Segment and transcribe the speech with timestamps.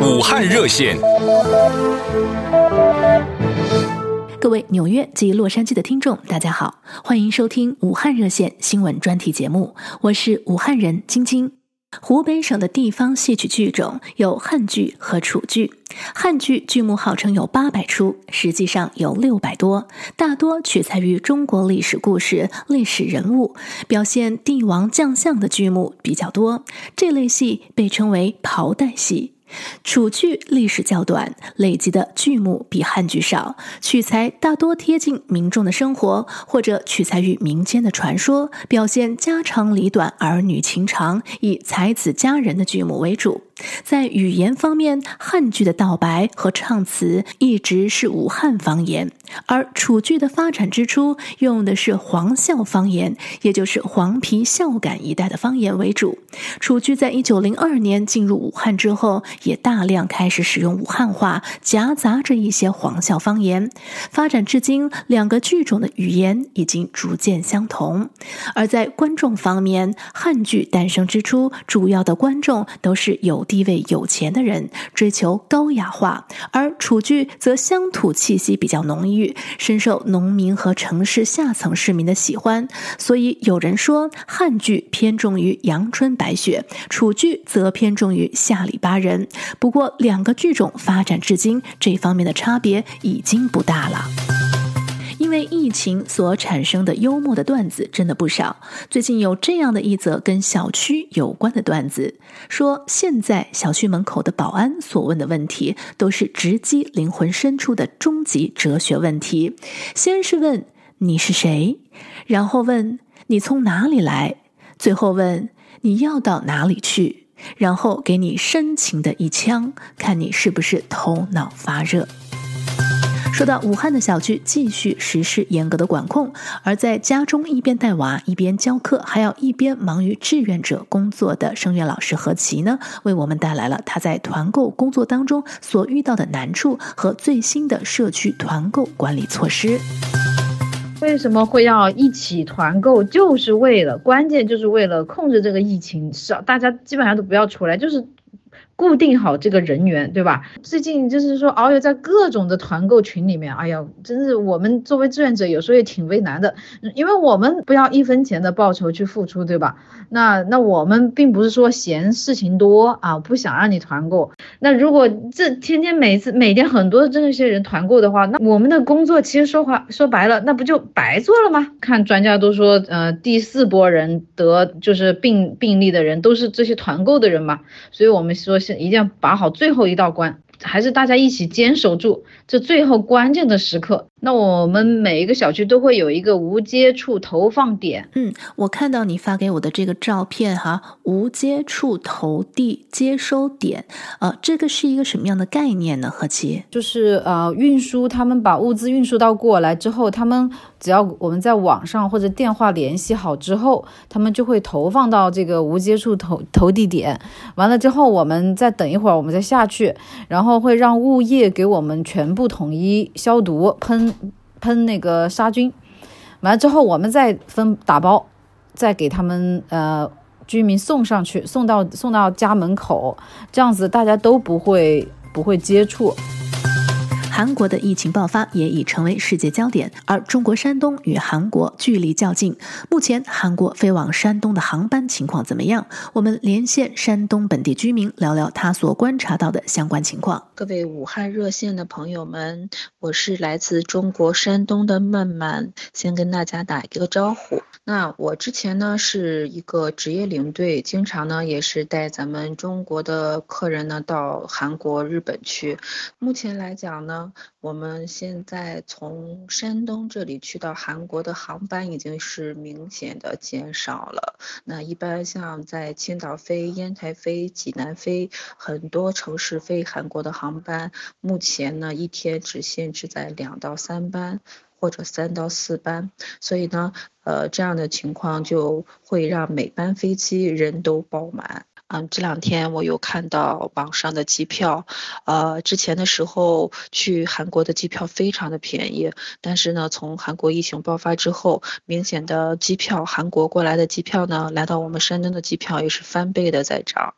[0.00, 0.98] 武汉热线，
[4.38, 11.59] 各位纽约及洛杉矶的听众，大家好，欢迎收听武汉热线新闻专题节目，我是武汉人晶晶。
[12.00, 15.72] 湖北省的地方戏曲剧种有汉剧和楚剧。
[16.14, 23.56] 汉剧剧目号称有八百出，实际上有六百多，大多取材于中国历史故事、历史人物，
[23.88, 26.64] 表现帝王将相的剧目比较多。
[26.94, 29.32] 这类戏被称为袍带戏。
[29.84, 43.42] 楚剧历史较短，累积的剧目比汉剧少，取材大多贴近民众的生活，或者取材于民间的传说，表现家长里短、儿女情长，以才子佳人的剧目为主。
[43.84, 49.10] 在语言方面，汉剧的道白和唱词一直是武汉方言，
[49.46, 56.18] 而楚剧的发展之初用的是黄孝方言，也就是黄皮孝感一带的方言为主。
[56.60, 63.70] 楚剧在一九零二年进入武汉之后，也大量开始使用武汉话，夹杂着一些黄孝方言。
[64.10, 68.10] 发展至今，两个剧种的语言已经逐渐相同。
[68.54, 82.68] 而在观众方面，汉剧诞生之初，主要的观众都是有地位有钱的人，追求高雅化；而楚剧则乡土气息比较浓郁，深受农民和城市下层市民的喜欢。
[82.96, 89.26] 所以有人说，汉剧偏重于阳春白雪，楚剧则偏重于下里巴人。
[89.58, 94.39] 不过，两个剧种发展至今，这方面的差别已经不大了。
[95.20, 98.56] 因为疫情所产生的幽默的段子真的不少。
[98.88, 102.18] 最近有这样的一则跟小区有关的段子，
[102.48, 109.54] 说现在小区门口的保安所问的问题，都是直击灵魂深处的终极哲学问题。
[109.94, 110.64] 先是问
[110.96, 111.78] 你是谁，
[112.26, 114.36] 然后问你从哪里来，
[114.78, 115.50] 最后问
[115.82, 117.26] 你要到哪里去。
[117.56, 122.06] 然后给你深情的一枪，看你是不是头脑发热。
[123.32, 126.30] 说到武汉的小区继续实施严格的管控，
[126.62, 139.78] 而在家中一边带娃一边教课，还要一边忙于志愿者工作的声乐老师何琪呢，为我们带来了他在团购工作当中所遇到的难处和最新的社区团购管理措施。
[141.00, 143.02] 为什么会要一起团购？
[143.02, 148.06] 就是为了，关键就是为了控制这个疫情，少大家基本上都不要出来，就是。
[148.80, 150.40] 固定好这个人员，对吧？
[150.62, 156.54] 最近就是说，遨游在各种的团购群里面，哎呀，真是我们作为志愿者，有时候也挺为难的，
[156.94, 159.76] 因为我们不要一分钱的报酬去付出，对吧？
[160.08, 164.32] 那那我们并不是说嫌事情多啊，不想让你团购。
[164.60, 171.66] 那如果这天天每次每天很多这些人团购的话，那我们的工作其实说话说白了，那不就白做了吗？
[171.82, 177.60] 看专家都说，呃，第四波人得就是病病例的人都是这些团购的人嘛，
[177.90, 178.58] 所以我们说。
[178.78, 184.09] 一定要把好最后一道关，还是大家一起坚守住这最后关键的时刻。
[184.20, 188.08] 那我们每一个小区都会有一个无接触投放点。
[188.14, 193.84] 嗯，我看到你发给我的这个照片哈，无接触投递接收点，
[194.18, 196.10] 呃，这个是一个什么样的概念呢？
[196.10, 196.64] 何琪？
[196.70, 207.18] 就是呃，运输他们把物资运输到过来之后，他们只要我们在网上或者电话联系好之后，他们就会投放到这个无接触投投递点。
[207.54, 209.94] 完了之后，我们再等一会儿，我们再下去，
[210.28, 214.09] 然后会让物业给我们全部统一消毒喷。
[214.60, 215.72] 喷那个杀菌，
[216.40, 218.26] 完了之后我们再分打包，
[218.74, 220.10] 再给他们呃
[220.46, 223.16] 居民送上去，送到送到家门口，
[223.50, 226.14] 这样子大家都不会不会接触。
[227.40, 232.54] 韩国的疫情爆发也已成为世界焦点，而中国山东与韩国距离较近。
[232.90, 235.86] 目前韩国飞往山东的航班情况怎么样？
[236.12, 240.48] 我们连线山东本地居民，聊聊他所观察到的相关情况。
[240.54, 242.68] 各位武汉热线的朋友们，
[242.98, 247.62] 我是来自中国山东的曼曼，先跟大家打一个招呼。
[247.84, 255.78] 那我之前呢是一个职业领队，经常呢也是带咱们中国的客人呢到韩国、日本去。
[256.18, 257.29] 目前来讲呢。
[257.60, 264.38] 我们现在从山东这里去到韩国的航班已经是明显的减少了。
[264.64, 274.40] 那一般像在青岛飞、烟台飞、济南飞，很多城市飞韩国的航班，目前呢一天只限制在两到三班
[274.78, 276.10] 或者三到四班。
[276.40, 276.92] 所以呢，
[277.24, 281.66] 呃，这样的情况就会让每班飞机人都爆满。
[281.92, 284.86] 嗯，这两天我有看到网上的机票，
[285.24, 289.10] 呃，之前的时候去韩国的机票非常的便宜，
[289.40, 297.14] 但是呢，从韩国疫情爆发之后，明显的机票，韩国过来的机票呢，来到我们山东的机票也是翻倍的在涨。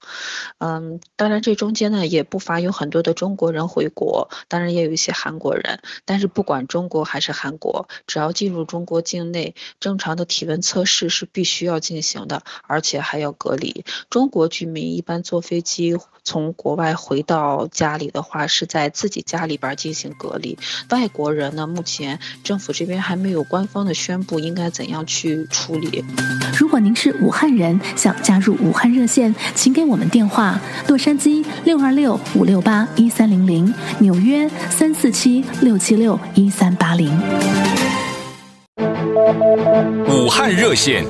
[0.57, 13.85] 嗯，当然这中间呢，也不乏有很多的中国人回国，当然也有一些韩国人，但是不管中国还是韩国，只要进入中国境内，正常的体温测试是必须要进行的，而且还要隔离。
[14.09, 20.57] 中国居民一般坐飞机从国外回到家里的话，是在自己家里边进行隔离。
[20.91, 26.05] 外国人呢，目前政府这边还没有官方的宣布应该怎样去处理。
[26.57, 37.11] 如果您是武汉人，想加入武汉热线，请给我们电话：洛杉矶六二六五六八一三零零，纽约三四七六七六一三八零。
[40.07, 41.05] 武汉热线。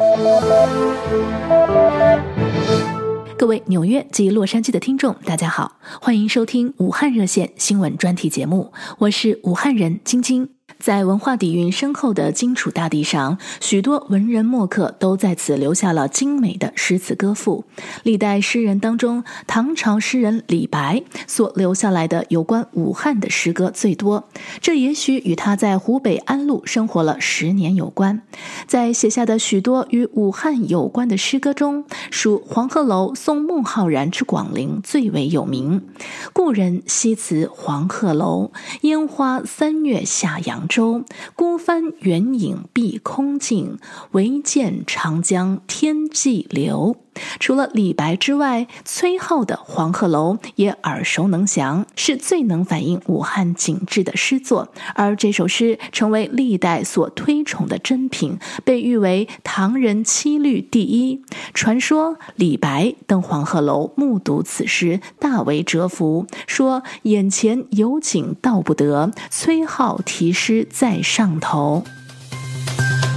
[3.42, 10.48] 各位纽约及洛杉矶的听众，大家好，欢迎收听武汉热线新闻专题节目，我是武汉人晶晶。
[10.82, 17.64] 在文化底蕴深厚的荆楚大地上，许多文人墨客都在此留下了精美的诗词歌赋。
[18.02, 24.24] 历代诗人当中，唐朝诗人李白所留下来的有关武汉的诗歌最多。
[24.60, 28.20] 这也许与他在湖北安陆生活了十年有关。
[28.66, 35.86] 在写下的许多与武汉有关的诗歌中，属黄鹤楼送孟浩然之广陵最为有名。
[36.32, 38.50] 故人西辞黄鹤楼，
[38.80, 40.71] 烟花三月下扬州。
[40.72, 41.04] 舟
[41.36, 43.76] 孤帆远影碧空尽，
[44.12, 46.96] 唯见长江天际流。
[47.38, 54.72] 除了李白之外，崔颢的《黄鹤楼》也耳熟能详，是最能反映武汉景致的诗作。
[54.94, 61.22] 而这首诗成为历代所推崇的珍品，被誉为唐人七律第一。
[61.54, 71.84] 传说李白登黄鹤楼，目睹此诗，大为折服，说眼前有景道不得，崔颢题诗在上头。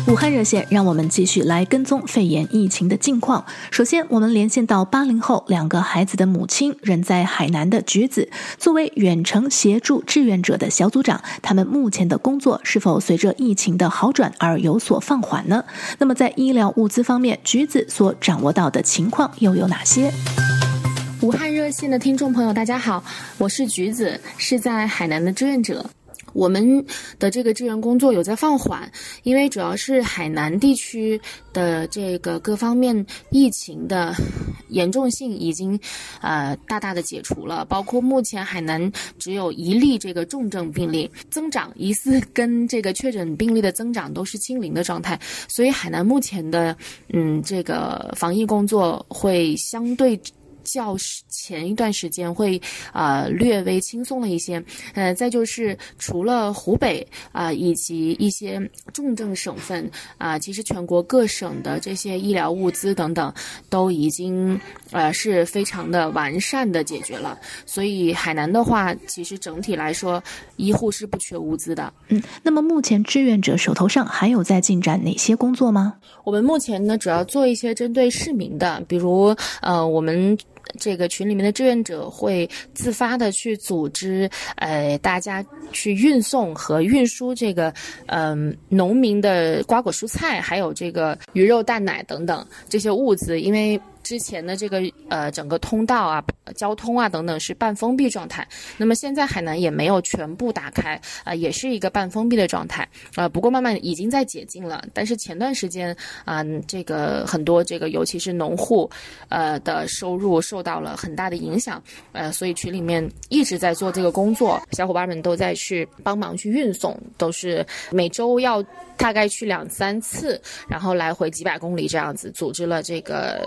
[0.07, 3.43] 武汉热线，让我们继续来跟踪肺炎疫情的近况。
[3.71, 8.29] 首先，我们连线到八零后两个孩子的母亲，人在海南的橘子，
[8.59, 15.65] 作为远程协助志愿者的小组长，他们目前的工作是否随着疫情的好转而有所放缓呢？
[15.97, 20.13] 那么，在医疗物资方面，橘子所掌握到的情况又有哪些？
[21.21, 23.03] 武汉热线的听众朋友，大家好，
[23.39, 25.83] 我是橘子，是在海南的志愿者。
[26.35, 26.85] 我们
[27.17, 28.91] 的这个支援工作有在放缓，
[29.23, 31.19] 因为主要是海南地区
[31.53, 34.13] 的这个各方面疫情的
[34.67, 35.79] 严重性已经
[36.21, 45.17] 呃大大的解除了，包括目前海南只有一例这个重症病例增长，疑似跟这个确诊病例的增长都是清零的状态，
[45.47, 46.75] 所以海南目前的
[47.13, 50.19] 嗯这个防疫工作会相对。
[50.73, 50.95] 较
[51.29, 54.63] 前一段时间会啊、呃、略微轻松了一些，
[54.93, 58.59] 呃，再就是除了湖北啊、呃、以及一些
[58.93, 63.33] 重症省份啊、呃，其实全国各省的这些医疗物资等等
[63.69, 64.59] 都已经
[64.91, 70.23] 呃是非常的完善的解决了，所以海南的话，其实整体来说
[70.57, 71.93] 医护是不缺物资的。
[72.09, 75.95] 嗯，那么目前志愿者手头上还有在进展哪些工作吗？
[76.23, 80.37] 我们目前呢主要做一些针对市民的，比如呃我们。
[80.79, 87.73] 这个群里面的志愿者会自发的去组织，呃，大家去运送和运输这个，
[88.07, 93.79] 嗯、农民的瓜果蔬菜，还有这个鱼肉蛋奶等等这些物资，因为。
[94.05, 96.23] 之前的这个呃整个通道啊、
[96.55, 98.47] 交通啊等等是半封闭状态，
[98.77, 100.93] 那么现在海南也没有全部打开
[101.23, 102.83] 啊、呃，也是一个半封闭的状态
[103.15, 103.29] 啊、呃。
[103.29, 108.87] 不过慢慢已经在解禁了，但是前段时间啊、这个很多这个尤其是农户
[109.29, 111.81] 呃的收入受到了很大的影响，
[112.11, 118.63] 呃，所以群里面一直在做这个工作，小伙伴们都在去帮忙去运送，都是每周要
[118.97, 123.43] 大概去两三次，然后来回几百公里这样子，组织了这个。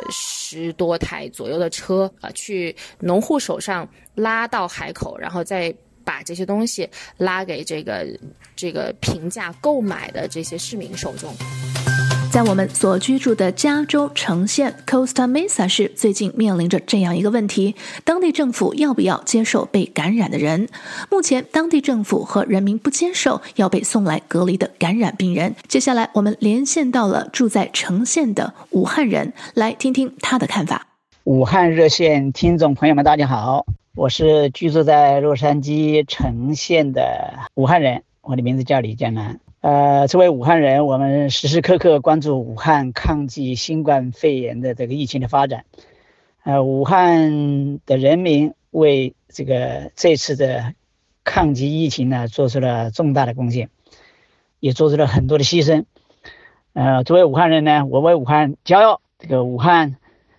[0.50, 5.74] 十多台左右的车啊，去农户手上拉到海口，然后再
[6.04, 6.88] 把这些东西
[7.18, 8.06] 拉给这个
[8.56, 11.34] 这个平价购买的这些市民手中。
[12.30, 20.68] 在我们所居住的加州橙县 Costa Mesa 市，最近面临着这样一个问题：当地政府要不要接受被感染的人？
[21.10, 25.56] 目前，当地政府和人民不接受要被送来隔离的感染病人。
[25.68, 30.86] 接下来，我们连线到了住在橙县的武汉人，来听听他的看法。
[31.24, 33.64] 武汉热线听众朋友们，大家好，
[33.96, 39.40] 我是居住在洛杉矶橙县的武汉人，我的名字叫李江南。
[39.60, 45.64] 呃，作为武汉人，我们时时刻刻关注武汉抗击新冠肺炎的这个疫情的发展。
[46.44, 50.74] 呃，武汉的人民为这个这次的
[51.24, 53.68] 抗击疫情呢，做出了重大的贡献，
[54.60, 55.84] 也做出了很多的牺牲。
[56.74, 59.96] 呃，作为武汉人呢，我为武汉骄傲，这个武汉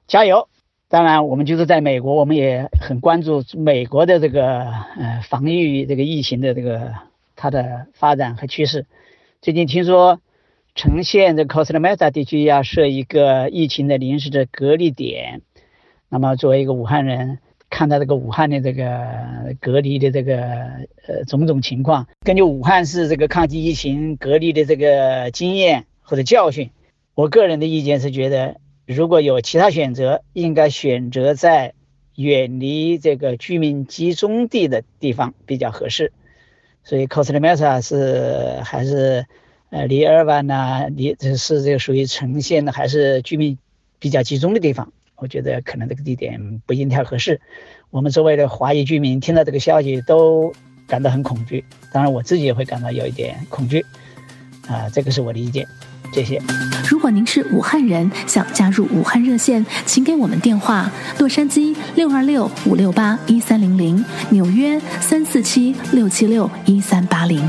[0.07, 0.47] 加油！
[0.87, 6.93] 当然，我们就是在美国，我们也很关注美国的这个呃防御这个疫情的这个
[7.39, 8.85] 它的发展和趋势。
[9.41, 10.19] 最近听说
[10.75, 15.41] 城县的 Costa Mesa 地区要设一个疫情的临时的隔离点。
[16.09, 20.37] 那么作为一个武汉人，看到这个武汉的这个隔离的这个
[21.07, 26.71] 呃种种情况，根据武汉市这个抗击疫情隔离的这个经验或者教训，
[27.15, 31.73] 我个人的意见是觉得，如果有其他选择，应该选择在
[32.15, 36.11] 远离这个居民集中地的地方比较合适。
[36.83, 39.25] 所以 Costa Mesa 是还是
[39.69, 43.57] 呃离尔湾呐，离这是这个属于城县的，还是居民
[43.99, 44.91] 比较集中的地方？
[45.15, 47.41] 我觉得可能这个地点不一定太合适。
[47.89, 50.53] 我们周围的华裔居民听到这个消息都
[50.87, 53.85] 感到很恐惧，当然我自己也会感到有一点恐惧。
[54.67, 55.67] 啊，这个是我的意见
[56.11, 56.41] 谢谢。
[56.89, 60.89] 如果您是武汉人，想加入武汉热线，请给我们电话：
[61.19, 67.41] 洛杉矶六二六五六八一三零零，纽约三四七六七六一三八零。